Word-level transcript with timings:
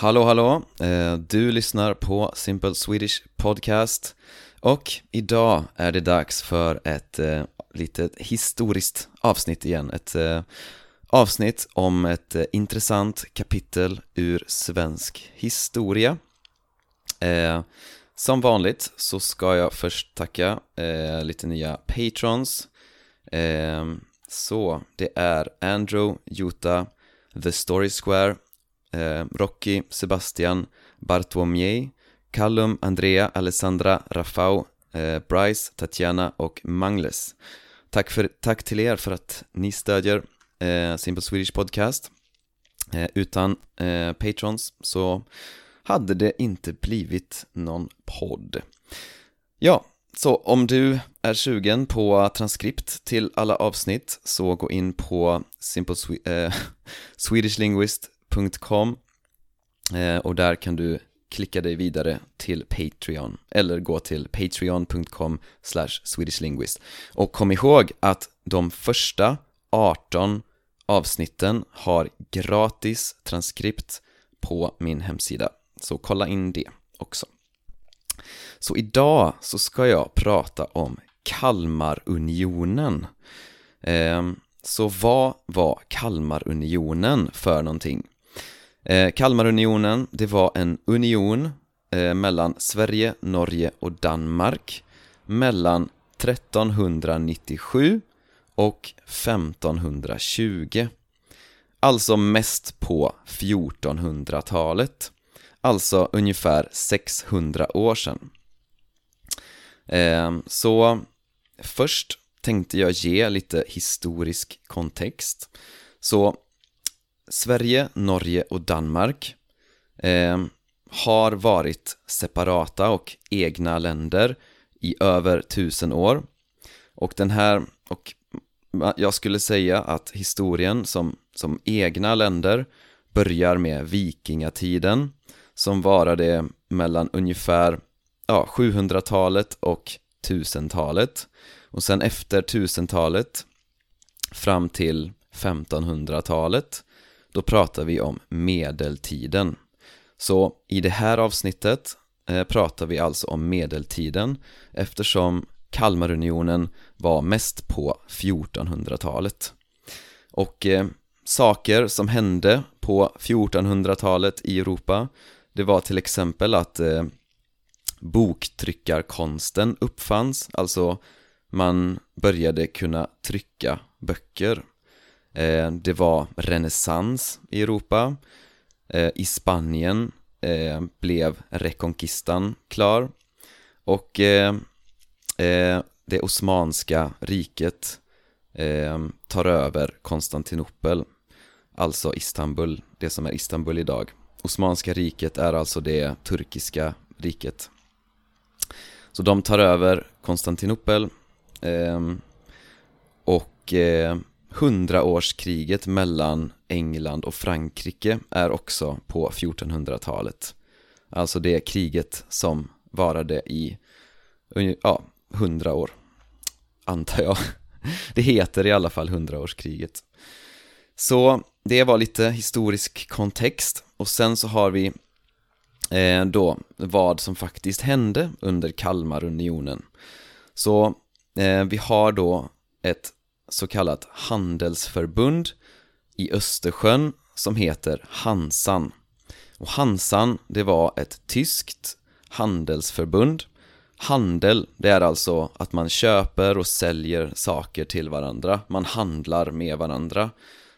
Hallå 0.00 0.24
hallå, 0.24 0.62
eh, 0.80 1.14
du 1.14 1.52
lyssnar 1.52 1.94
på 1.94 2.32
Simple 2.34 2.74
Swedish 2.74 3.22
Podcast 3.36 4.16
och 4.60 4.92
idag 5.10 5.64
är 5.76 5.92
det 5.92 6.00
dags 6.00 6.42
för 6.42 6.80
ett 6.84 7.18
eh, 7.18 7.42
litet 7.74 8.12
historiskt 8.16 9.08
avsnitt 9.20 9.64
igen. 9.64 9.90
Ett 9.90 10.14
eh, 10.14 10.42
avsnitt 11.08 11.68
om 11.72 12.04
ett 12.04 12.36
intressant 12.52 13.24
kapitel 13.32 14.00
ur 14.14 14.44
svensk 14.46 15.32
historia. 15.34 16.16
Som 18.16 18.40
vanligt 18.40 18.92
så 18.96 19.20
ska 19.20 19.56
jag 19.56 19.72
först 19.72 20.14
tacka 20.14 20.60
lite 21.22 21.46
nya 21.46 21.76
patrons. 21.76 22.68
Så 24.28 24.82
det 24.96 25.08
är 25.16 25.48
Andrew, 25.60 26.18
Jota, 26.24 26.86
The 27.42 27.52
Story 27.52 27.90
Square, 27.90 28.36
eh, 28.92 29.24
Rocky, 29.30 29.82
Sebastian, 29.90 30.66
Bartłomiej, 30.98 31.90
Callum, 32.30 32.78
Andrea, 32.80 33.30
Alessandra, 33.34 34.02
Rafał, 34.10 34.66
eh, 34.92 35.22
Bryce, 35.28 35.72
Tatjana 35.76 36.32
och 36.36 36.60
Mangles. 36.64 37.34
Tack, 37.90 38.10
för, 38.10 38.28
tack 38.40 38.62
till 38.62 38.80
er 38.80 38.96
för 38.96 39.12
att 39.12 39.44
ni 39.52 39.72
stödjer 39.72 40.22
eh, 40.58 40.96
Simple 40.96 41.22
Swedish 41.22 41.52
Podcast. 41.52 42.10
Eh, 42.92 43.08
utan 43.14 43.56
eh, 43.76 44.12
patrons 44.12 44.72
så 44.80 45.22
hade 45.82 46.14
det 46.14 46.42
inte 46.42 46.72
blivit 46.72 47.46
någon 47.52 47.88
podd. 48.04 48.62
Ja, 49.58 49.84
så 50.16 50.36
om 50.36 50.66
du 50.66 50.98
är 51.22 51.34
sugen 51.34 51.86
på 51.86 52.30
transkript 52.34 53.04
till 53.04 53.30
alla 53.34 53.56
avsnitt 53.56 54.20
så 54.24 54.54
gå 54.54 54.70
in 54.70 54.92
på 54.92 55.42
simple 55.58 55.94
eh, 56.24 56.54
swedishlinguist.com 58.34 58.96
eh, 59.94 60.16
och 60.16 60.34
där 60.34 60.54
kan 60.54 60.76
du 60.76 60.98
klicka 61.28 61.60
dig 61.60 61.74
vidare 61.74 62.20
till 62.36 62.64
Patreon 62.68 63.38
eller 63.50 63.80
gå 63.80 64.00
till 64.00 64.28
patreon.com 64.28 65.38
swedishlinguist 66.04 66.80
och 67.14 67.32
kom 67.32 67.52
ihåg 67.52 67.92
att 68.00 68.28
de 68.44 68.70
första 68.70 69.36
18 69.70 70.42
avsnitten 70.86 71.64
har 71.70 72.08
gratis 72.30 73.16
transkript 73.24 74.02
på 74.40 74.76
min 74.78 75.00
hemsida 75.00 75.48
så 75.80 75.98
kolla 75.98 76.28
in 76.28 76.52
det 76.52 76.68
också. 76.98 77.26
Så 78.58 78.76
idag 78.76 79.34
så 79.40 79.58
ska 79.58 79.86
jag 79.86 80.14
prata 80.14 80.64
om 80.64 80.96
Kalmarunionen. 81.22 83.06
Ehm, 83.80 84.40
så 84.62 84.88
vad 84.88 85.34
var 85.46 85.80
Kalmarunionen 85.88 87.30
för 87.32 87.62
någonting? 87.62 88.06
Eh, 88.88 89.10
Kalmarunionen, 89.12 90.06
det 90.10 90.26
var 90.26 90.52
en 90.54 90.78
union 90.84 91.50
eh, 91.90 92.14
mellan 92.14 92.54
Sverige, 92.58 93.14
Norge 93.20 93.70
och 93.78 93.92
Danmark 93.92 94.84
mellan 95.26 95.88
1397 96.18 98.00
och 98.54 98.94
1520. 99.04 100.88
Alltså 101.80 102.16
mest 102.16 102.80
på 102.80 103.14
1400-talet. 103.26 105.12
Alltså 105.60 106.08
ungefär 106.12 106.68
600 106.72 107.76
år 107.76 107.94
sedan. 107.94 108.30
Eh, 109.86 110.38
så 110.46 111.00
först 111.62 112.18
tänkte 112.40 112.78
jag 112.78 112.90
ge 112.90 113.28
lite 113.28 113.64
historisk 113.66 114.60
kontext. 114.66 115.58
Så 116.00 116.36
Sverige, 117.30 117.88
Norge 117.94 118.42
och 118.42 118.60
Danmark 118.60 119.34
eh, 119.98 120.38
har 120.90 121.32
varit 121.32 121.96
separata 122.06 122.90
och 122.90 123.16
egna 123.30 123.78
länder 123.78 124.36
i 124.80 124.94
över 125.00 125.40
tusen 125.40 125.92
år. 125.92 126.22
Och 126.94 127.14
den 127.16 127.30
här, 127.30 127.62
och 127.88 128.14
jag 128.96 129.14
skulle 129.14 129.40
säga 129.40 129.78
att 129.82 130.10
historien 130.10 130.84
som, 130.84 131.16
som 131.34 131.60
egna 131.64 132.14
länder 132.14 132.66
börjar 133.12 133.56
med 133.56 133.88
vikingatiden 133.88 135.12
som 135.54 135.82
varade 135.82 136.44
mellan 136.68 137.10
ungefär 137.12 137.80
ja, 138.26 138.48
700-talet 138.50 139.56
och 139.60 139.92
1000-talet 140.28 141.28
och 141.70 141.82
sen 141.82 142.02
efter 142.02 142.42
1000-talet 142.42 143.46
fram 144.32 144.68
till 144.68 145.12
1500-talet 145.34 146.84
då 147.38 147.42
pratar 147.42 147.84
vi 147.84 148.00
om 148.00 148.18
medeltiden 148.28 149.56
så 150.16 150.52
i 150.68 150.80
det 150.80 150.88
här 150.88 151.18
avsnittet 151.18 151.96
eh, 152.28 152.44
pratar 152.44 152.86
vi 152.86 152.98
alltså 152.98 153.26
om 153.26 153.48
medeltiden 153.48 154.38
eftersom 154.72 155.46
Kalmarunionen 155.70 156.68
var 156.96 157.22
mest 157.22 157.68
på 157.68 158.00
1400-talet 158.08 159.52
och 160.32 160.66
eh, 160.66 160.86
saker 161.24 161.86
som 161.86 162.08
hände 162.08 162.62
på 162.80 163.16
1400-talet 163.18 164.40
i 164.44 164.60
Europa 164.60 165.08
det 165.52 165.64
var 165.64 165.80
till 165.80 165.98
exempel 165.98 166.54
att 166.54 166.80
eh, 166.80 167.04
boktryckarkonsten 168.00 169.76
uppfanns, 169.80 170.48
alltså 170.52 170.98
man 171.50 171.98
började 172.14 172.66
kunna 172.66 173.10
trycka 173.26 173.80
böcker. 173.98 174.62
Eh, 175.38 175.70
det 175.70 175.92
var 175.92 176.26
renässans 176.36 177.40
i 177.50 177.62
Europa. 177.62 178.16
Eh, 178.88 179.10
I 179.14 179.24
Spanien 179.24 180.12
eh, 180.40 180.80
blev 181.00 181.42
Reconquistan 181.48 182.54
klar. 182.68 183.10
Och 183.84 184.20
det 186.06 186.20
osmanska 186.22 187.12
riket 187.20 188.00
tar 189.26 189.44
över 189.44 189.98
Konstantinopel, 190.02 191.04
alltså 191.74 192.14
Istanbul, 192.14 192.82
det 192.98 193.10
som 193.10 193.26
är 193.26 193.32
Istanbul 193.32 193.78
idag. 193.78 194.10
Osmanska 194.42 194.92
riket 194.92 195.38
är 195.38 195.52
alltså 195.52 195.80
det 195.80 196.24
turkiska 196.24 196.94
riket. 197.16 197.70
Så 199.12 199.22
de 199.22 199.42
tar 199.42 199.58
över 199.58 200.06
Konstantinopel 200.22 201.08
och 203.24 203.74
hundraårskriget 204.50 205.86
mellan 205.86 206.52
England 206.68 207.24
och 207.24 207.34
Frankrike 207.34 208.18
är 208.30 208.50
också 208.50 208.98
på 209.06 209.30
1400-talet. 209.30 210.54
Alltså 211.10 211.40
det 211.40 211.60
kriget 211.60 212.24
som 212.28 212.70
varade 212.90 213.42
i 213.46 213.78
ja, 214.82 215.02
hundra 215.30 215.74
år, 215.74 215.90
antar 216.84 217.22
jag. 217.22 217.36
Det 218.14 218.22
heter 218.22 218.66
i 218.66 218.72
alla 218.72 218.90
fall 218.90 219.08
hundraårskriget. 219.08 220.02
Så 220.96 221.42
det 221.64 221.84
var 221.84 221.98
lite 221.98 222.28
historisk 222.28 223.08
kontext 223.08 223.84
och 223.96 224.08
sen 224.08 224.36
så 224.36 224.48
har 224.48 224.70
vi 224.70 224.92
eh, 225.90 226.24
då 226.24 226.58
vad 226.76 227.20
som 227.20 227.36
faktiskt 227.36 227.80
hände 227.80 228.30
under 228.40 228.70
Kalmarunionen. 228.70 229.82
Så 230.54 230.94
eh, 231.38 231.64
vi 231.64 231.76
har 231.76 232.12
då 232.12 232.48
ett 232.82 233.12
så 233.48 233.66
kallat 233.66 234.08
handelsförbund 234.10 235.48
i 236.16 236.32
Östersjön 236.32 237.12
som 237.34 237.56
heter 237.56 238.04
Hansan. 238.08 238.92
Och 239.58 239.68
Hansan, 239.68 240.38
det 240.46 240.62
var 240.62 240.92
ett 240.96 241.26
tyskt 241.26 241.98
handelsförbund. 242.28 243.44
Handel, 243.96 244.68
det 244.76 244.88
är 244.88 245.00
alltså 245.00 245.50
att 245.56 245.72
man 245.72 245.88
köper 245.88 246.58
och 246.58 246.66
säljer 246.66 247.32
saker 247.34 247.84
till 247.84 248.08
varandra. 248.08 248.60
Man 248.68 248.84
handlar 248.84 249.50
med 249.50 249.78
varandra. 249.78 250.30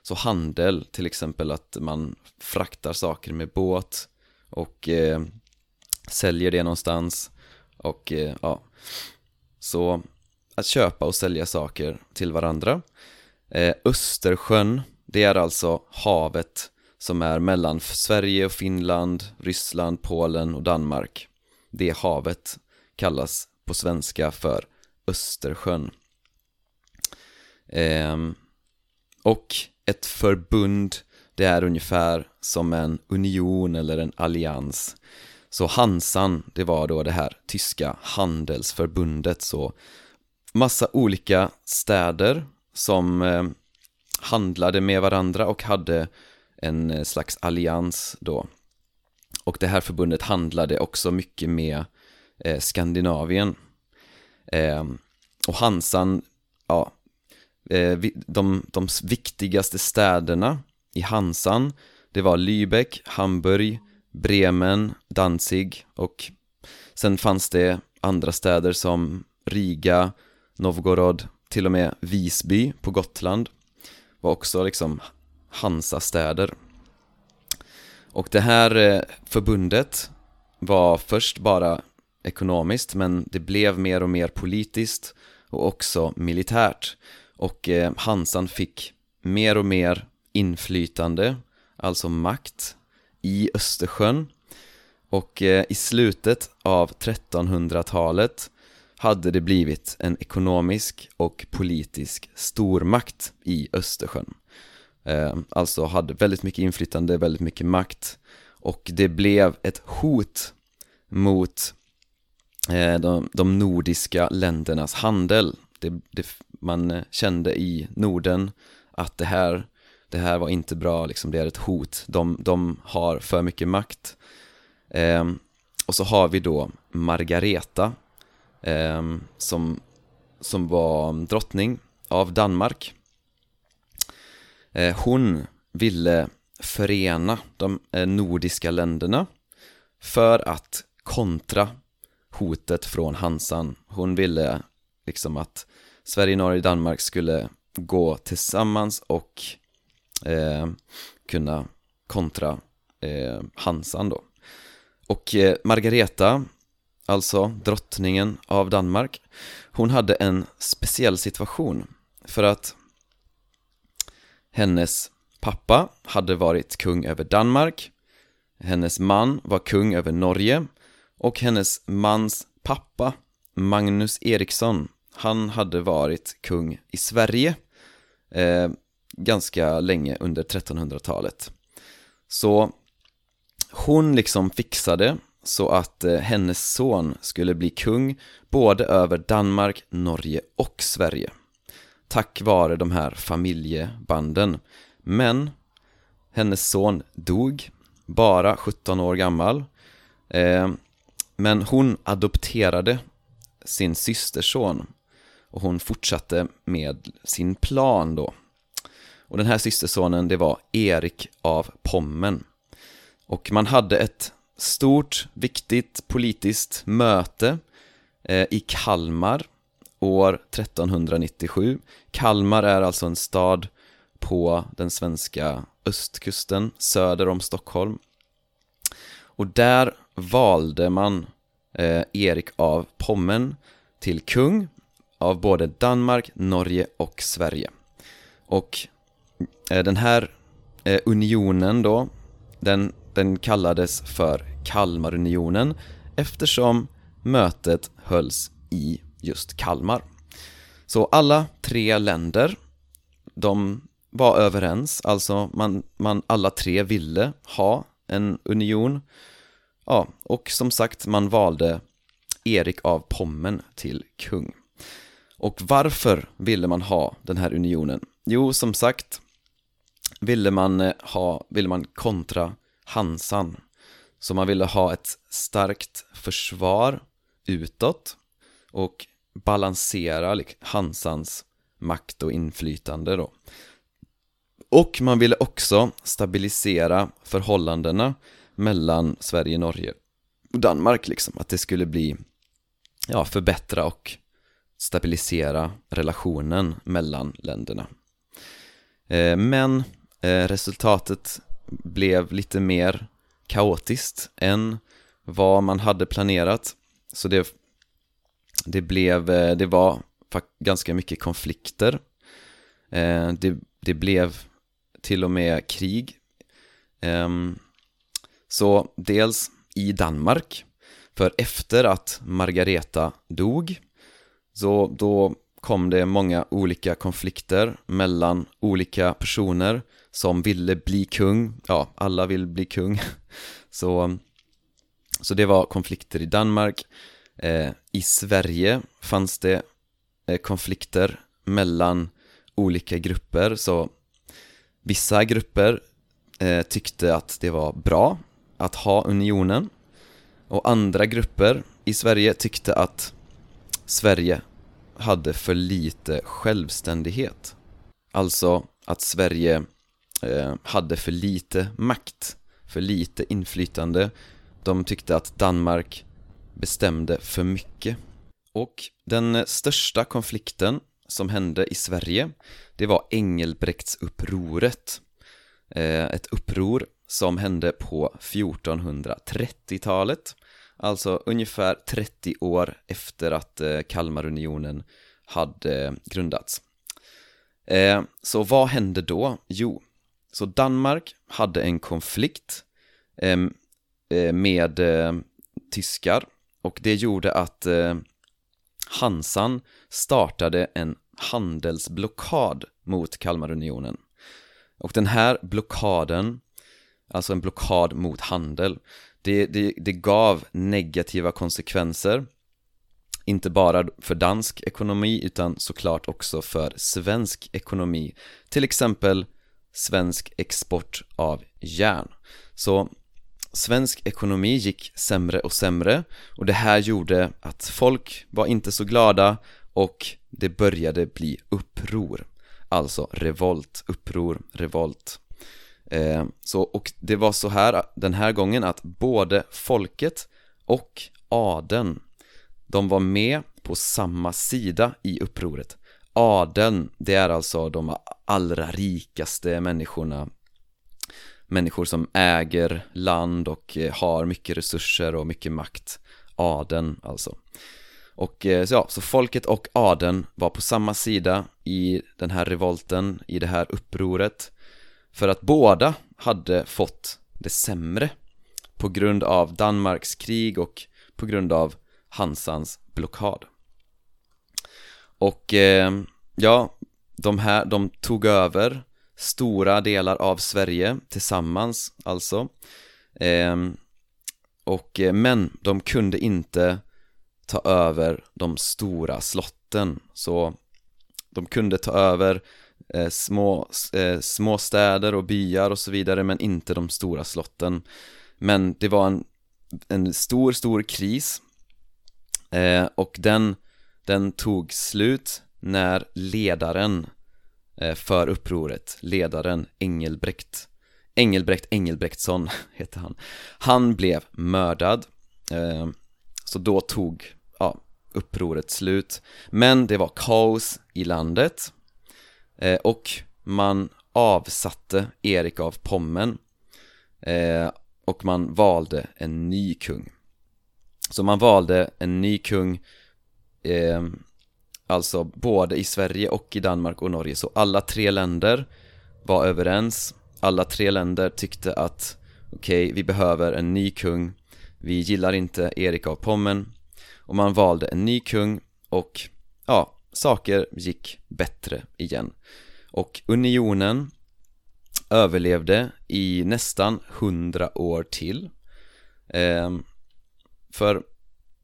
Så 0.03 0.15
handel, 0.15 0.87
till 0.91 1.07
exempel 1.07 1.51
att 1.51 1.77
man 1.81 2.15
fraktar 2.39 2.93
saker 2.93 3.33
med 3.33 3.49
båt 3.49 4.09
och 4.51 4.89
eh, 4.89 5.21
säljer 6.09 6.51
det 6.51 6.63
någonstans 6.63 7.31
och 7.77 8.13
eh, 8.13 8.37
ja 8.43 8.63
Så 9.59 10.03
att 10.61 10.67
köpa 10.67 11.05
och 11.05 11.15
sälja 11.15 11.47
saker 11.47 12.01
till 12.13 12.33
varandra. 12.33 12.83
Eh, 13.51 13.75
Östersjön, 13.85 14.81
det 15.07 15.23
är 15.23 15.35
alltså 15.35 15.83
havet 15.91 16.71
som 16.99 17.23
är 17.23 17.39
mellan 17.39 17.81
Sverige 17.81 18.47
och 18.47 18.53
Finland, 18.53 19.25
Ryssland, 19.39 20.03
Polen 20.03 20.55
och 20.55 20.63
Danmark. 20.63 21.29
Det 21.71 21.97
havet 21.97 22.59
kallas 22.97 23.49
på 23.65 23.75
svenska 23.75 24.31
för 24.31 24.65
Östersjön. 25.07 25.91
Eh, 27.69 28.17
Och 29.23 29.55
ett 29.87 30.07
förbund 30.07 30.97
det 31.35 31.45
är 31.45 31.65
ungefär 31.65 32.29
som 32.41 32.73
en 32.73 32.99
union 33.09 33.75
eller 33.75 33.99
en 33.99 34.13
allians. 34.17 34.97
Så 35.51 35.67
Hansan, 35.67 36.51
det 36.55 36.65
var 36.65 36.89
då 36.89 37.03
det 37.03 37.11
här 37.11 37.37
tyska 37.47 37.97
handelsförbundet. 38.03 39.43
Så 39.43 39.73
Massa 40.53 40.89
olika 40.93 41.51
städer 41.65 42.47
som 42.73 43.23
eh, 43.23 43.45
handlade 44.21 44.81
med 44.81 45.03
varandra 45.03 45.47
och 45.47 45.63
hade 45.63 46.09
en 46.57 46.91
eh, 46.91 47.03
slags 47.03 47.39
allians 47.41 48.17
då 48.21 48.47
och 49.45 49.57
det 49.61 49.67
här 49.67 49.81
förbundet 49.81 50.23
handlade 50.23 50.79
också 50.79 51.11
mycket 51.11 51.51
med 51.51 51.85
eh, 52.45 52.59
Skandinavien. 52.59 53.55
Eh, 54.53 54.85
och 55.49 55.55
Hansan, 55.55 56.23
ja, 56.67 56.93
eh, 57.71 57.99
de, 58.27 58.67
de 58.69 58.89
viktigaste 59.03 59.79
städerna 59.79 60.59
i 60.95 61.01
Hansan, 61.01 61.73
det 62.13 62.23
var 62.23 62.37
Lübeck, 62.37 63.01
Hamburg, 63.05 63.79
Bremen, 64.11 64.95
Danzig 65.09 65.87
och 65.95 66.33
sen 66.95 67.19
fanns 67.19 67.51
det 67.51 67.81
andra 68.01 68.33
städer 68.33 68.73
som 68.73 69.25
Riga, 69.47 70.13
Novgorod, 70.61 71.29
till 71.49 71.67
och 71.67 71.73
med 71.73 71.95
Visby 72.01 72.73
på 72.81 72.91
Gotland 72.91 73.49
var 74.21 74.31
också 74.31 74.65
liksom 74.65 75.01
Hansa-städer. 75.49 76.55
Och 78.13 78.29
det 78.31 78.41
här 78.41 78.77
eh, 78.77 79.03
förbundet 79.27 80.11
var 80.59 80.99
först 80.99 81.39
bara 81.39 81.81
ekonomiskt 82.23 82.95
men 82.95 83.25
det 83.27 83.41
blev 83.41 83.79
mer 83.79 84.03
och 84.03 84.11
mer 84.11 84.29
politiskt 84.29 85.15
och 85.51 85.67
också 85.67 86.13
militärt. 86.17 86.97
Och 87.37 87.69
eh, 87.69 87.93
Hansan 87.97 88.49
fick 88.49 88.93
mer 89.23 89.57
och 89.57 89.67
mer 89.67 90.07
inflytande, 90.33 91.37
alltså 91.77 92.09
makt, 92.09 92.77
i 93.23 93.51
Östersjön. 93.55 94.29
Och 95.11 95.43
eh, 95.43 95.65
i 95.69 95.75
slutet 95.75 96.51
av 96.63 96.91
1300-talet 96.91 98.51
hade 99.01 99.31
det 99.31 99.41
blivit 99.41 99.97
en 99.99 100.17
ekonomisk 100.21 101.09
och 101.17 101.47
politisk 101.51 102.31
stormakt 102.35 103.33
i 103.45 103.69
Östersjön. 103.73 104.35
Eh, 105.05 105.37
alltså 105.49 105.85
hade 105.85 106.15
väldigt 106.15 106.43
mycket 106.43 106.63
inflytande, 106.63 107.19
väldigt 107.19 107.41
mycket 107.41 107.67
makt 107.67 108.19
och 108.47 108.91
det 108.95 109.09
blev 109.09 109.57
ett 109.63 109.83
hot 109.85 110.55
mot 111.09 111.75
eh, 112.69 113.01
de, 113.01 113.29
de 113.33 113.59
nordiska 113.59 114.29
ländernas 114.29 114.95
handel. 114.95 115.57
Det, 115.79 116.01
det, 116.11 116.27
man 116.61 116.91
eh, 116.91 117.03
kände 117.11 117.61
i 117.61 117.89
Norden 117.97 118.51
att 118.93 119.19
det 119.19 119.25
här, 119.25 119.67
det 120.09 120.19
här 120.19 120.39
var 120.39 120.49
inte 120.49 120.77
bra, 120.77 121.07
liksom, 121.07 121.31
det 121.31 121.39
är 121.39 121.47
ett 121.47 121.57
hot. 121.57 122.05
De, 122.07 122.37
de 122.41 122.81
har 122.85 123.19
för 123.19 123.43
mycket 123.43 123.69
makt. 123.69 124.17
Eh, 124.91 125.31
och 125.87 125.95
så 125.95 126.05
har 126.05 126.29
vi 126.29 126.41
då 126.41 126.71
Margareta 126.93 127.93
Ehm, 128.63 129.25
som, 129.39 129.81
som 130.41 130.69
var 130.69 131.27
drottning 131.27 131.79
av 132.09 132.33
Danmark. 132.33 132.95
Eh, 134.73 134.97
hon 134.97 135.47
ville 135.73 136.29
förena 136.61 137.39
de 137.57 137.81
eh, 137.93 138.07
nordiska 138.07 138.71
länderna 138.71 139.27
för 140.01 140.49
att 140.49 140.85
kontra 141.03 141.69
hotet 142.31 142.85
från 142.85 143.15
Hansan. 143.15 143.77
Hon 143.87 144.15
ville 144.15 144.63
liksom 145.07 145.37
att 145.37 145.67
Sverige, 146.05 146.37
Norge 146.37 146.57
och 146.57 146.63
Danmark 146.63 147.01
skulle 147.01 147.49
gå 147.75 148.17
tillsammans 148.17 149.03
och 149.07 149.43
eh, 150.25 150.69
kunna 151.29 151.65
kontra 152.07 152.59
eh, 153.01 153.41
Hansan 153.55 154.09
då. 154.09 154.23
Och 155.07 155.35
eh, 155.35 155.57
Margareta 155.65 156.45
alltså 157.11 157.49
drottningen 157.65 158.39
av 158.47 158.71
Danmark, 158.71 159.23
hon 159.73 159.91
hade 159.91 160.15
en 160.15 160.47
speciell 160.59 161.19
situation 161.19 161.87
för 162.25 162.43
att 162.43 162.75
hennes 164.51 165.11
pappa 165.41 165.89
hade 166.03 166.35
varit 166.37 166.77
kung 166.77 167.05
över 167.05 167.25
Danmark, 167.25 167.91
hennes 168.59 169.01
man 169.01 169.41
var 169.45 169.59
kung 169.59 169.95
över 169.95 170.13
Norge 170.13 170.67
och 171.19 171.41
hennes 171.41 171.81
mans 171.87 172.47
pappa, 172.63 173.13
Magnus 173.55 174.19
Eriksson, 174.21 174.89
han 175.15 175.49
hade 175.49 175.81
varit 175.81 176.37
kung 176.41 176.81
i 176.91 176.97
Sverige 176.97 177.55
eh, 178.31 178.71
ganska 179.13 179.81
länge 179.81 180.17
under 180.21 180.43
1300-talet. 180.43 181.53
Så 182.29 182.73
hon 183.71 184.17
liksom 184.17 184.51
fixade 184.51 185.17
så 185.43 185.69
att 185.69 186.05
eh, 186.05 186.17
hennes 186.17 186.73
son 186.73 187.19
skulle 187.21 187.55
bli 187.55 187.71
kung 187.71 188.19
både 188.51 188.85
över 188.85 189.19
Danmark, 189.19 189.85
Norge 189.91 190.41
och 190.57 190.83
Sverige. 190.83 191.31
Tack 192.09 192.41
vare 192.43 192.77
de 192.77 192.91
här 192.91 193.11
familjebanden. 193.11 194.59
Men 194.99 195.51
hennes 196.31 196.71
son 196.71 197.03
dog 197.13 197.71
bara 198.07 198.57
17 198.57 199.01
år 199.01 199.15
gammal. 199.15 199.65
Eh, 200.29 200.71
men 201.37 201.63
hon 201.63 201.97
adopterade 202.03 202.99
sin 203.65 203.95
systerson 203.95 204.87
och 205.51 205.63
hon 205.63 205.81
fortsatte 205.81 206.47
med 206.65 207.09
sin 207.25 207.55
plan 207.55 208.15
då. 208.15 208.35
Och 209.19 209.37
den 209.37 209.47
här 209.47 209.59
systersonen 209.59 210.29
det 210.29 210.37
var 210.37 210.59
Erik 210.73 211.29
av 211.43 211.71
Pommen. 211.83 212.45
Och 213.27 213.53
man 213.53 213.67
hade 213.67 213.99
ett 213.99 214.33
stort, 214.61 215.29
viktigt 215.35 216.09
politiskt 216.09 216.83
möte 216.85 217.59
eh, 218.23 218.47
i 218.51 218.61
Kalmar 218.67 219.47
år 219.99 220.35
1397. 220.51 221.79
Kalmar 222.11 222.63
är 222.63 222.83
alltså 222.83 223.07
en 223.07 223.17
stad 223.17 223.69
på 224.19 224.65
den 224.77 224.91
svenska 224.91 225.65
östkusten 225.87 226.71
söder 226.79 227.29
om 227.29 227.41
Stockholm. 227.41 227.99
Och 229.23 229.47
där 229.47 229.95
valde 230.15 230.91
man 230.91 231.27
eh, 231.73 232.03
Erik 232.13 232.49
av 232.57 232.87
Pommen 232.99 233.57
till 233.99 234.21
kung 234.21 234.69
av 235.19 235.41
både 235.41 235.67
Danmark, 235.67 236.31
Norge 236.35 236.87
och 236.97 237.23
Sverige. 237.23 237.71
Och 238.47 238.79
eh, 239.71 239.85
den 239.85 239.97
här 239.97 240.31
eh, 240.85 241.01
unionen 241.07 241.83
då, 241.83 242.09
den, 242.61 242.93
den 243.21 243.39
kallades 243.39 244.01
för 244.01 244.45
Kalmarunionen 244.65 245.75
eftersom 246.17 246.89
mötet 247.23 247.91
hölls 247.97 248.51
i 248.71 249.01
just 249.21 249.57
Kalmar. 249.57 250.03
Så 250.87 251.05
alla 251.05 251.47
tre 251.61 251.99
länder, 251.99 252.57
de 253.35 253.83
var 254.11 254.39
överens, 254.39 255.01
alltså 255.05 255.51
man, 255.53 255.83
man 255.97 256.23
alla 256.27 256.51
tre 256.51 256.83
ville 256.83 257.33
ha 257.57 257.85
en 258.07 258.39
union. 258.43 259.01
Ja, 259.87 260.09
och 260.25 260.51
som 260.51 260.71
sagt, 260.71 261.07
man 261.07 261.29
valde 261.29 261.81
Erik 262.45 262.79
av 262.85 263.05
Pommen 263.09 263.63
till 263.75 264.05
kung. 264.17 264.53
Och 265.39 265.61
varför 265.63 266.29
ville 266.37 266.67
man 266.67 266.83
ha 266.83 267.17
den 267.23 267.37
här 267.37 267.55
unionen? 267.55 268.01
Jo, 268.27 268.53
som 268.53 268.75
sagt, 268.75 269.21
ville 270.21 270.51
man 270.51 270.81
eh, 270.81 270.93
ha, 271.01 271.45
ville 271.49 271.69
man 271.69 271.85
kontra 271.85 272.53
Hansan 272.91 273.57
så 274.19 274.35
man 274.35 274.47
ville 274.47 274.65
ha 274.65 274.93
ett 274.93 275.09
starkt 275.29 276.05
försvar 276.15 277.03
utåt 277.47 278.17
och 278.71 279.07
balansera 279.35 280.43
Hansans 280.61 281.45
makt 281.79 282.23
och 282.23 282.33
inflytande 282.33 283.17
då. 283.17 283.33
Och 284.69 284.99
man 285.01 285.19
ville 285.19 285.37
också 285.41 285.91
stabilisera 286.03 287.11
förhållandena 287.23 288.15
mellan 288.55 289.17
Sverige, 289.21 289.59
Norge 289.59 289.95
och 290.53 290.61
Danmark 290.61 291.09
liksom, 291.09 291.35
att 291.39 291.49
det 291.49 291.59
skulle 291.59 291.87
bli, 291.87 292.17
ja, 293.09 293.25
förbättra 293.25 293.85
och 293.85 294.19
stabilisera 294.79 295.73
relationen 295.89 296.75
mellan 296.85 297.33
länderna. 297.39 297.87
Eh, 299.09 299.37
men 299.37 299.85
eh, 300.21 300.49
resultatet 300.49 301.41
blev 301.71 302.33
lite 302.33 302.61
mer 302.61 303.07
kaotiskt 303.47 304.31
än 304.37 304.79
vad 305.25 305.63
man 305.63 305.81
hade 305.81 306.07
planerat. 306.07 306.77
Så 307.13 307.29
det, 307.29 307.55
det 308.65 308.81
blev, 308.81 309.31
eh, 309.31 309.57
det 309.57 309.67
var 309.67 310.03
ganska 310.61 310.95
mycket 310.95 311.21
konflikter. 311.21 311.99
Eh, 312.91 313.33
det, 313.33 313.59
det 313.81 313.95
blev 313.95 314.37
till 315.01 315.25
och 315.25 315.31
med 315.31 315.67
krig. 315.67 316.17
Ehm, 317.01 317.59
så 318.49 318.93
dels 318.97 319.51
i 319.75 319.93
Danmark, 319.93 320.65
för 321.17 321.33
efter 321.39 321.85
att 321.85 322.21
Margareta 322.25 323.13
dog, 323.29 323.81
så 324.53 324.97
då 324.99 325.35
kom 325.61 325.91
det 325.91 326.07
många 326.07 326.45
olika 326.51 326.95
konflikter 326.95 327.77
mellan 327.87 328.47
olika 328.61 329.15
personer 329.15 329.83
som 330.11 330.43
ville 330.43 330.77
bli 330.77 331.05
kung, 331.05 331.61
ja, 331.69 331.93
alla 331.95 332.27
vill 332.27 332.47
bli 332.47 332.65
kung. 332.65 333.01
Så, 333.71 334.19
så 335.21 335.35
det 335.35 335.47
var 335.47 335.67
konflikter 335.67 336.23
i 336.23 336.27
Danmark. 336.27 336.83
Eh, 337.37 337.71
I 337.93 338.03
Sverige 338.03 338.81
fanns 339.01 339.39
det 339.39 339.63
eh, 340.27 340.37
konflikter 340.37 341.21
mellan 341.45 342.11
olika 342.55 342.99
grupper. 342.99 343.55
Så 343.55 343.89
vissa 344.83 345.25
grupper 345.25 345.81
eh, 346.39 346.63
tyckte 346.63 347.15
att 347.15 347.41
det 347.41 347.51
var 347.51 347.73
bra 347.73 348.19
att 348.57 348.75
ha 348.75 349.05
unionen 349.05 349.69
och 350.49 350.71
andra 350.71 351.07
grupper 351.07 351.63
i 351.85 351.95
Sverige 351.95 352.35
tyckte 352.35 352.75
att 352.75 353.15
Sverige 353.87 354.41
hade 355.01 355.33
för 355.33 355.55
lite 355.55 356.21
självständighet. 356.25 357.57
Alltså 358.13 358.67
att 358.87 359.01
Sverige 359.01 359.63
eh, 360.23 360.55
hade 360.63 360.97
för 360.97 361.13
lite 361.13 361.69
makt, 361.79 362.37
för 362.67 362.81
lite 362.81 363.33
inflytande. 363.33 364.11
De 364.63 364.85
tyckte 364.85 365.17
att 365.17 365.39
Danmark 365.39 366.05
bestämde 366.55 367.21
för 367.21 367.45
mycket. 367.45 367.97
Och 368.53 368.75
den 369.05 369.47
största 369.47 370.05
konflikten 370.05 370.81
som 371.09 371.29
hände 371.29 371.67
i 371.67 371.75
Sverige, 371.75 372.31
det 372.77 372.87
var 372.87 373.07
Engelbrektsupproret. 373.11 375.01
Eh, 375.71 376.05
ett 376.05 376.27
uppror 376.27 376.87
som 377.07 377.39
hände 377.39 377.73
på 377.73 378.17
1430-talet, 378.21 380.37
alltså 380.83 381.23
ungefär 381.27 381.75
30 381.75 382.35
år 382.41 382.75
efter 382.87 383.33
att 383.33 383.61
eh, 383.61 383.81
Kalmarunionen 383.89 384.83
hade 385.25 385.85
eh, 385.85 385.93
grundats. 386.05 386.63
Eh, 387.67 388.03
så 388.23 388.43
vad 388.43 388.69
hände 388.69 389.03
då? 389.03 389.39
Jo, 389.49 389.83
så 390.33 390.47
Danmark 390.47 391.15
hade 391.27 391.63
en 391.63 391.79
konflikt 391.79 392.65
ehm, 393.17 393.55
med 394.33 394.81
tyskar 395.71 396.25
och 396.63 396.81
det 396.83 396.95
gjorde 396.95 397.33
att 397.33 397.67
Hansan 398.87 399.61
startade 399.89 400.71
en 400.75 400.97
handelsblockad 401.17 402.65
mot 402.83 403.19
Kalmarunionen. 403.19 403.97
Och 404.79 404.91
den 404.95 405.07
här 405.07 405.39
blockaden, 405.43 406.41
alltså 407.09 407.33
en 407.33 407.41
blockad 407.41 407.93
mot 407.93 408.21
handel, 408.21 408.79
det, 409.23 409.47
det, 409.47 409.75
det 409.77 409.93
gav 409.93 410.45
negativa 410.53 411.33
konsekvenser 411.33 412.27
inte 413.25 413.51
bara 413.51 413.85
för 413.99 414.15
dansk 414.15 414.61
ekonomi 414.61 415.25
utan 415.25 415.55
såklart 415.59 416.09
också 416.09 416.43
för 416.43 416.73
svensk 416.77 417.51
ekonomi. 417.53 418.15
Till 418.49 418.65
exempel 418.65 419.27
svensk 419.73 420.33
export 420.37 421.03
av 421.17 421.43
järn. 421.61 422.09
Så 422.55 422.89
svensk 423.53 424.07
ekonomi 424.07 424.57
gick 424.57 424.93
sämre 424.95 425.41
och 425.41 425.53
sämre 425.53 426.05
och 426.37 426.47
det 426.47 426.53
här 426.53 426.79
gjorde 426.79 427.33
att 427.41 427.65
folk 427.65 428.27
var 428.31 428.47
inte 428.47 428.73
så 428.73 428.85
glada 428.85 429.37
och 429.73 430.07
det 430.31 430.49
började 430.49 431.07
bli 431.07 431.39
uppror. 431.49 432.27
Alltså 432.69 433.09
revolt, 433.13 433.85
uppror, 433.87 434.43
revolt 434.53 435.21
eh, 435.91 436.25
så, 436.41 436.63
Och 436.63 436.93
det 437.01 437.17
var 437.17 437.33
så 437.33 437.49
här 437.49 437.83
den 437.97 438.15
här 438.15 438.33
gången 438.33 438.65
att 438.65 438.83
både 438.83 439.43
folket 439.51 440.29
och 440.65 441.03
adeln 441.29 442.01
De 442.67 442.89
var 442.89 443.01
med 443.01 443.43
på 443.63 443.75
samma 443.75 444.33
sida 444.33 444.95
i 445.03 445.21
upproret. 445.21 445.77
Adeln, 446.13 446.91
det 446.99 447.15
är 447.15 447.29
alltså 447.29 447.69
de 447.69 447.97
allra 448.25 448.67
rikaste 448.67 449.61
människorna 449.61 450.29
Människor 451.47 451.85
som 451.85 452.09
äger 452.13 452.87
land 452.93 453.49
och 453.49 453.77
eh, 453.77 453.93
har 453.93 454.25
mycket 454.25 454.57
resurser 454.57 455.15
och 455.15 455.27
mycket 455.27 455.53
makt. 455.53 456.01
Adeln 456.37 457.01
alltså. 457.03 457.37
Och 458.15 458.47
eh, 458.47 458.65
så, 458.65 458.75
ja, 458.75 458.87
så 458.89 459.01
folket 459.01 459.47
och 459.47 459.69
adeln 459.73 460.27
var 460.35 460.51
på 460.51 460.61
samma 460.61 460.95
sida 460.95 461.45
i 461.65 462.03
den 462.19 462.31
här 462.31 462.45
revolten, 462.45 463.23
i 463.29 463.39
det 463.39 463.47
här 463.47 463.67
upproret. 463.69 464.53
För 465.13 465.29
att 465.29 465.41
båda 465.41 465.95
hade 466.17 466.67
fått 466.67 467.19
det 467.39 467.51
sämre 467.51 468.11
På 468.77 468.89
grund 468.89 469.25
av 469.25 469.55
Danmarks 469.55 470.15
krig 470.15 470.59
och 470.59 470.83
på 471.17 471.27
grund 471.27 471.53
av 471.53 471.75
Hansans 472.09 472.79
blockad. 472.95 473.45
Och 475.19 475.55
eh, 475.55 475.93
ja, 476.35 476.79
de 477.17 477.39
här, 477.39 477.65
de 477.65 477.89
tog 477.89 478.25
över 478.25 478.85
stora 479.17 479.81
delar 479.81 480.17
av 480.17 480.37
Sverige 480.37 480.97
tillsammans 481.09 481.93
alltså. 482.05 482.49
Eh, 483.15 483.57
och, 484.65 485.01
eh, 485.01 485.13
Men 485.13 485.59
de 485.61 485.81
kunde 485.81 486.19
inte 486.19 486.79
ta 487.47 487.61
över 487.65 488.25
de 488.35 488.57
stora 488.57 489.21
slotten. 489.21 490.01
Så 490.15 490.55
de 491.31 491.47
kunde 491.47 491.79
ta 491.79 491.93
över 491.93 492.43
eh, 492.89 493.09
små, 493.09 493.69
eh, 493.93 494.21
små 494.21 494.59
städer 494.59 495.15
och 495.15 495.25
byar 495.25 495.71
och 495.71 495.79
så 495.79 495.91
vidare 495.91 496.23
men 496.23 496.41
inte 496.41 496.75
de 496.75 496.89
stora 496.89 497.25
slotten. 497.25 497.83
Men 498.39 498.75
det 498.81 498.89
var 498.89 499.07
en, 499.07 499.25
en 499.89 500.15
stor, 500.15 500.53
stor 500.53 500.83
kris. 500.83 501.43
Eh, 502.51 502.89
och 502.95 503.17
den, 503.19 503.57
den 504.05 504.33
tog 504.33 504.73
slut 504.73 505.43
när 505.61 506.05
ledaren 506.15 507.07
eh, 507.77 507.95
för 507.95 508.29
upproret, 508.29 508.99
ledaren 509.01 509.67
Engelbrekt 509.79 510.69
Engelbrekt 511.15 511.67
Engelbrektsson 511.71 512.49
heter 512.75 513.01
han. 513.01 513.15
Han 513.59 513.95
blev 513.97 514.25
mördad. 514.31 515.07
Eh, 515.51 515.89
Så 516.45 516.59
då 516.59 516.81
tog 516.81 517.35
ja, 517.59 517.81
upproret 518.13 518.71
slut. 518.71 519.23
Men 519.51 519.87
det 519.87 519.97
var 519.97 520.13
kaos 520.17 520.81
i 520.95 521.05
landet. 521.05 521.73
Eh, 522.61 522.77
och 522.77 523.11
man 523.43 523.89
avsatte 524.13 525.07
Erik 525.23 525.61
av 525.61 525.77
Pommen 525.83 526.39
eh, 527.21 527.71
och 528.05 528.25
man 528.25 528.55
valde 528.55 529.07
en 529.17 529.51
ny 529.51 529.75
kung. 529.75 530.13
Så 531.11 531.23
man 531.23 531.39
valde 531.39 531.91
en 531.99 532.21
ny 532.21 532.39
kung 532.39 532.81
eh, 533.63 534.03
Alltså 534.91 535.25
både 535.25 535.77
i 535.77 535.85
Sverige 535.85 536.29
och 536.29 536.57
i 536.57 536.61
Danmark 536.61 537.03
och 537.03 537.11
Norge. 537.11 537.37
Så 537.37 537.51
alla 537.55 537.81
tre 537.81 538.11
länder 538.11 538.67
var 539.23 539.47
överens. 539.47 540.15
Alla 540.41 540.65
tre 540.65 540.91
länder 540.91 541.31
tyckte 541.31 541.73
att 541.73 542.17
Okej, 542.53 542.85
okay, 542.85 542.95
vi 542.95 543.05
behöver 543.05 543.53
en 543.53 543.75
ny 543.75 543.91
kung. 543.91 544.33
Vi 544.79 544.95
gillar 544.95 545.33
inte 545.33 545.73
Erik 545.77 546.07
av 546.07 546.17
Pommen. 546.17 546.73
Och 547.19 547.37
man 547.37 547.53
valde 547.53 547.87
en 547.87 548.05
ny 548.05 548.21
kung 548.21 548.61
och 548.89 549.21
ja, 549.67 550.00
saker 550.13 550.67
gick 550.73 551.21
bättre 551.29 551.83
igen. 551.97 552.33
Och 552.93 553.23
unionen 553.27 554.11
överlevde 555.11 555.93
i 556.09 556.43
nästan 556.45 557.01
hundra 557.09 557.79
år 557.79 558.03
till. 558.03 558.51
Eh, 559.29 559.71
för 560.73 561.03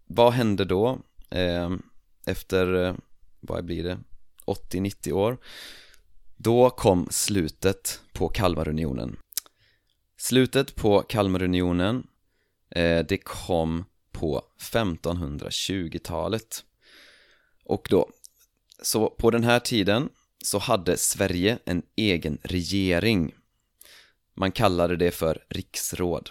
vad 0.07 0.33
hände 0.33 0.65
då? 0.65 0.99
Ehm, 1.31 1.73
eh, 1.73 1.79
efter, 2.27 2.97
vad 3.41 3.65
blir 3.65 3.85
det, 3.85 3.99
80-90 4.47 5.13
år? 5.13 5.39
Då 6.37 6.71
kom 6.71 7.09
slutet 7.11 8.01
på 8.13 8.29
Kalmarunionen. 8.29 9.17
Slutet 10.17 10.75
på 10.75 11.03
Kalmarunionen 11.03 12.07
eh, 12.71 13.07
det 13.07 13.19
kom 13.19 13.85
på 14.13 14.43
1520-talet. 14.73 16.65
Och 17.65 17.87
då, 17.91 18.11
så 18.83 19.11
på 19.11 19.31
den 19.31 19.45
här 19.45 19.61
tiden 19.61 20.09
så 20.45 20.59
hade 20.59 20.97
Sverige 20.97 21.59
en 21.65 21.83
egen 21.97 22.39
regering. 22.43 23.35
Man 24.35 24.53
kallade 24.53 24.97
det 24.97 25.11
för 25.11 25.45
riksråd. 25.49 26.31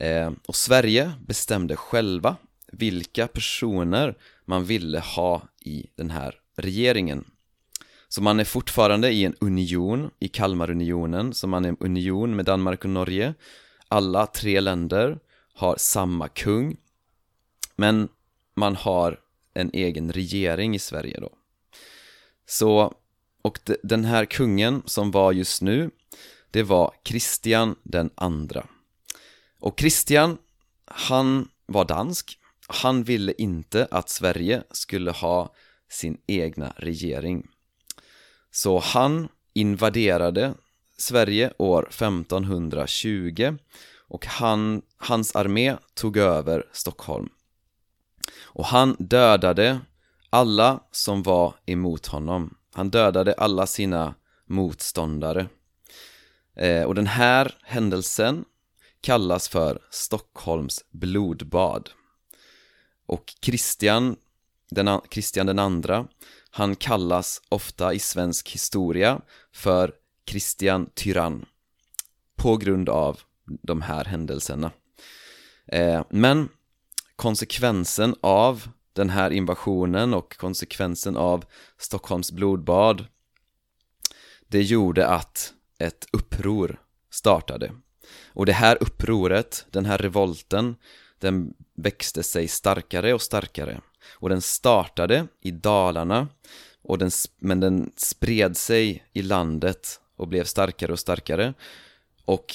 Eh, 0.00 0.32
och 0.46 0.56
Sverige 0.56 1.12
bestämde 1.26 1.76
själva 1.76 2.36
vilka 2.72 3.26
personer 3.26 4.18
man 4.44 4.64
ville 4.64 4.98
ha 4.98 5.42
i 5.60 5.86
den 5.96 6.10
här 6.10 6.34
regeringen. 6.56 7.24
Så 8.08 8.22
man 8.22 8.40
är 8.40 8.44
fortfarande 8.44 9.10
i 9.10 9.24
en 9.24 9.34
union, 9.40 10.10
i 10.18 10.28
Kalmarunionen, 10.28 11.34
så 11.34 11.46
man 11.46 11.64
är 11.64 11.68
en 11.68 11.76
union 11.80 12.36
med 12.36 12.44
Danmark 12.44 12.84
och 12.84 12.90
Norge. 12.90 13.34
Alla 13.88 14.26
tre 14.26 14.60
länder 14.60 15.18
har 15.54 15.74
samma 15.78 16.28
kung 16.28 16.76
men 17.76 18.08
man 18.54 18.76
har 18.76 19.20
en 19.54 19.70
egen 19.72 20.12
regering 20.12 20.74
i 20.74 20.78
Sverige 20.78 21.20
då 21.20 21.30
så, 22.46 22.94
och 23.42 23.58
den 23.82 24.04
här 24.04 24.24
kungen 24.24 24.82
som 24.86 25.10
var 25.10 25.32
just 25.32 25.62
nu 25.62 25.90
Det 26.50 26.62
var 26.62 26.94
Kristian 27.02 27.76
den 27.82 28.10
andra. 28.14 28.66
Och 29.58 29.78
Kristian, 29.78 30.38
han 30.84 31.48
var 31.66 31.84
dansk. 31.84 32.38
Han 32.68 33.04
ville 33.04 33.32
inte 33.38 33.88
att 33.90 34.08
Sverige 34.08 34.62
skulle 34.70 35.10
ha 35.10 35.54
sin 35.88 36.20
egna 36.26 36.74
regering. 36.76 37.46
Så 38.50 38.78
han 38.78 39.28
invaderade 39.52 40.54
Sverige 40.98 41.52
år 41.58 41.86
1520 41.88 43.56
och 44.08 44.26
han, 44.26 44.82
hans 44.96 45.36
armé 45.36 45.76
tog 45.94 46.16
över 46.16 46.66
Stockholm. 46.72 47.28
Och 48.42 48.64
han 48.66 48.96
dödade 48.98 49.80
alla 50.34 50.80
som 50.90 51.22
var 51.22 51.54
emot 51.66 52.06
honom 52.06 52.56
Han 52.72 52.90
dödade 52.90 53.34
alla 53.34 53.66
sina 53.66 54.14
motståndare 54.46 55.48
eh, 56.56 56.82
Och 56.82 56.94
den 56.94 57.06
här 57.06 57.58
händelsen 57.62 58.44
kallas 59.00 59.48
för 59.48 59.78
Stockholms 59.90 60.84
blodbad. 60.90 61.90
Och 63.06 63.34
Kristian 63.40 64.16
den, 64.70 65.00
Kristian 65.08 65.46
den 65.46 65.58
andra, 65.58 66.06
han 66.50 66.76
kallas 66.76 67.42
ofta 67.48 67.94
i 67.94 67.98
svensk 67.98 68.50
historia 68.50 69.20
för 69.52 69.92
Kristian 70.24 70.90
Tyrann 70.94 71.46
på 72.36 72.56
grund 72.56 72.88
av 72.88 73.20
de 73.62 73.82
här 73.82 74.04
händelserna. 74.04 74.70
Eh, 75.66 76.04
men 76.10 76.48
konsekvensen 77.16 78.14
av 78.20 78.68
den 78.94 79.10
här 79.10 79.30
invasionen 79.30 80.14
och 80.14 80.36
konsekvensen 80.36 81.16
av 81.16 81.44
Stockholms 81.78 82.32
blodbad 82.32 83.06
det 84.48 84.62
gjorde 84.62 85.06
att 85.06 85.52
ett 85.78 86.06
uppror 86.12 86.80
startade. 87.10 87.72
Och 88.26 88.46
det 88.46 88.52
här 88.52 88.78
upproret, 88.80 89.66
den 89.70 89.84
här 89.84 89.98
revolten, 89.98 90.76
den 91.18 91.54
växte 91.76 92.22
sig 92.22 92.48
starkare 92.48 93.14
och 93.14 93.22
starkare. 93.22 93.80
Och 94.12 94.28
den 94.28 94.40
startade 94.40 95.26
i 95.40 95.50
Dalarna, 95.50 96.28
och 96.82 96.98
den, 96.98 97.10
men 97.38 97.60
den 97.60 97.92
spred 97.96 98.56
sig 98.56 99.04
i 99.12 99.22
landet 99.22 100.00
och 100.16 100.28
blev 100.28 100.44
starkare 100.44 100.92
och 100.92 100.98
starkare. 100.98 101.54
Och 102.24 102.54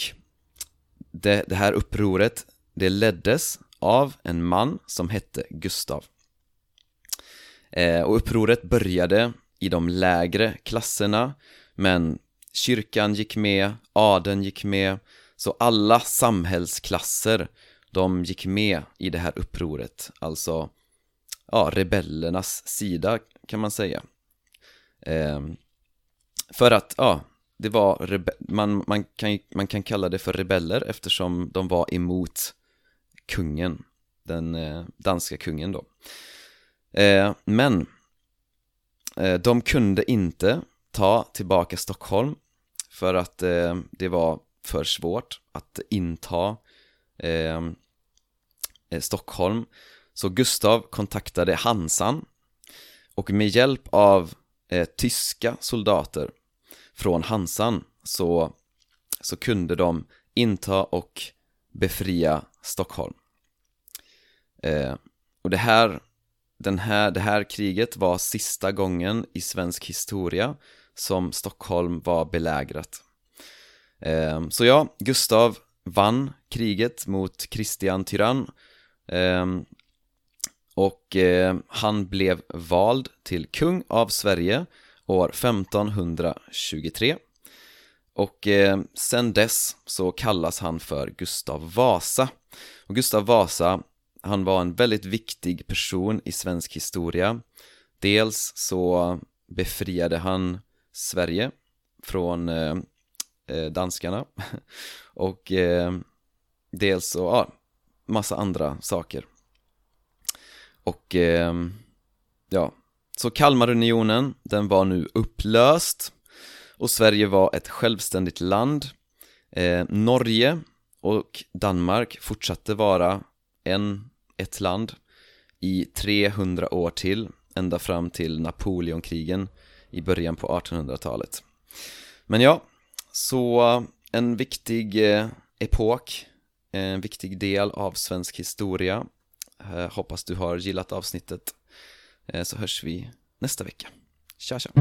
det, 1.12 1.44
det 1.48 1.56
här 1.56 1.74
upproret, 1.74 2.46
det 2.74 2.90
leddes 2.90 3.60
av 3.80 4.14
en 4.24 4.44
man 4.44 4.80
som 4.86 5.10
hette 5.10 5.44
Gustav. 5.50 6.06
Eh, 7.72 8.02
och 8.02 8.16
upproret 8.16 8.64
började 8.64 9.34
i 9.60 9.70
de 9.70 9.90
lägre 9.90 10.58
klasserna, 10.64 11.34
men 11.76 12.20
kyrkan 12.54 13.14
gick 13.14 13.36
med, 13.36 13.74
adeln 13.94 14.44
gick 14.44 14.64
med, 14.64 15.00
så 15.36 15.56
alla 15.60 16.00
samhällsklasser, 16.00 17.48
de 17.92 18.24
gick 18.24 18.46
med 18.46 18.82
i 18.98 19.10
det 19.10 19.18
här 19.18 19.34
upproret, 19.36 20.12
alltså 20.20 20.70
ja, 21.52 21.70
rebellernas 21.74 22.68
sida 22.68 23.20
kan 23.48 23.60
man 23.60 23.72
säga. 23.72 24.04
Eh, 25.02 25.42
för 26.54 26.72
att, 26.72 26.94
ja, 26.98 27.22
det 27.58 27.70
var, 27.70 28.24
man, 28.40 28.84
man, 28.88 29.04
kan, 29.04 29.40
man 29.56 29.68
kan 29.68 29.84
kalla 29.84 30.10
det 30.10 30.20
för 30.20 30.34
rebeller 30.34 30.84
eftersom 30.90 31.50
de 31.54 31.68
var 31.68 31.94
emot 31.94 32.56
kungen, 33.26 33.84
den 34.24 34.56
eh, 34.56 34.86
danska 34.98 35.38
kungen 35.38 35.72
då. 35.72 35.86
Eh, 36.92 37.34
men 37.46 37.86
eh, 39.16 39.40
de 39.40 39.62
kunde 39.62 40.12
inte 40.12 40.62
ta 40.92 41.24
tillbaka 41.34 41.78
Stockholm 41.78 42.36
för 42.90 43.14
att 43.14 43.44
eh, 43.44 43.76
det 43.92 44.08
var 44.08 44.40
för 44.66 44.84
svårt 44.84 45.42
att 45.52 45.80
inta 45.90 46.58
ehm, 47.18 47.76
eh, 48.90 49.02
Stockholm. 49.02 49.66
Så 50.14 50.30
Gustav 50.30 50.80
kontaktade 50.90 51.56
Hansan 51.56 52.26
och 53.16 53.32
med 53.32 53.48
hjälp 53.48 53.88
av 53.92 54.34
eh, 54.68 54.88
tyska 54.98 55.58
soldater 55.60 56.32
från 56.94 57.24
Hansan 57.24 57.84
så, 58.04 58.54
så 59.22 59.36
kunde 59.36 59.76
de 59.76 60.08
inta 60.34 60.84
och 60.84 61.22
befria 61.72 62.46
Stockholm. 62.62 63.14
Eh, 64.64 64.96
och 65.42 65.50
det 65.50 65.58
här, 65.58 66.00
den 66.60 66.80
här, 66.80 67.12
det 67.12 67.20
här 67.20 67.44
kriget 67.44 67.98
var 67.98 68.18
sista 68.18 68.72
gången 68.72 69.26
i 69.34 69.42
svensk 69.42 69.86
historia 69.86 70.56
som 70.96 71.32
Stockholm 71.32 72.00
var 72.00 72.26
belägrat. 72.26 73.02
Ehm, 74.02 74.52
så 74.52 74.66
ja, 74.66 74.96
Gustav 75.00 75.58
vann 75.84 76.34
kriget 76.50 77.08
mot 77.08 77.50
Kristian 77.50 78.04
Tyrann 78.04 78.52
ehm, 79.08 79.66
och 80.76 81.16
eh, 81.16 81.56
han 81.68 82.08
blev 82.08 82.42
vald 82.54 83.10
till 83.24 83.48
kung 83.48 83.84
av 83.88 84.08
Sverige 84.08 84.66
år 85.06 85.30
1523 85.30 87.18
och 88.14 88.48
eh, 88.48 88.80
sen 88.94 89.34
dess 89.34 89.76
så 89.86 90.12
kallas 90.12 90.60
han 90.60 90.80
för 90.80 91.08
Gustav 91.18 91.74
Vasa 91.74 92.30
och 92.88 92.96
Gustav 92.96 93.26
Vasa, 93.26 93.84
han 94.22 94.44
var 94.44 94.62
en 94.62 94.76
väldigt 94.76 95.06
viktig 95.06 95.68
person 95.68 96.22
i 96.26 96.32
svensk 96.32 96.76
historia 96.76 97.42
Dels 98.00 98.52
så 98.56 99.20
befriade 99.48 100.18
han 100.18 100.60
Sverige 100.92 101.52
från 102.04 102.50
eh, 102.50 102.78
eh 103.48 103.66
danskarna 103.72 104.26
och 105.14 105.52
eh, 105.52 105.94
dels 106.72 107.10
så, 107.10 107.20
ja, 107.20 107.54
massa 108.06 108.36
andra 108.36 108.78
saker 108.82 109.26
och 110.84 111.16
eh, 111.16 111.54
ja, 112.50 112.74
så 113.18 113.30
Kalmarunionen, 113.30 114.36
den 114.44 114.68
var 114.68 114.86
nu 114.86 115.08
upplöst 115.14 116.14
och 116.78 116.90
Sverige 116.90 117.28
var 117.28 117.56
ett 117.56 117.68
självständigt 117.68 118.42
land. 118.42 118.86
Eh, 119.52 119.86
Norge 119.90 120.60
och 121.02 121.44
Danmark 121.54 122.18
fortsatte 122.22 122.76
vara 122.76 123.24
en, 123.70 124.10
ett 124.38 124.60
land 124.60 124.94
i 125.60 125.86
300 125.86 126.74
år 126.74 126.90
till, 126.90 127.30
ända 127.56 127.80
fram 127.80 128.10
till 128.10 128.40
Napoleonkrigen 128.40 129.50
i 129.90 130.02
början 130.02 130.36
på 130.36 130.48
1800-talet. 130.48 131.44
Men 132.26 132.42
ja, 132.42 132.64
så 133.12 133.84
en 134.12 134.38
viktig 134.38 135.14
eh, 135.14 135.28
epok, 135.60 136.26
eh, 136.72 136.82
en 136.82 137.02
viktig 137.02 137.38
del 137.38 137.72
av 137.72 137.92
svensk 137.92 138.40
historia. 138.40 139.06
Eh, 139.60 139.92
hoppas 139.92 140.24
du 140.24 140.36
har 140.36 140.58
gillat 140.58 140.92
avsnittet. 140.92 141.56
Så 142.44 142.58
hörs 142.58 142.84
vi 142.84 143.10
nästa 143.40 143.64
vecka. 143.64 143.88
Tja 144.38 144.60
tja! 144.60 144.72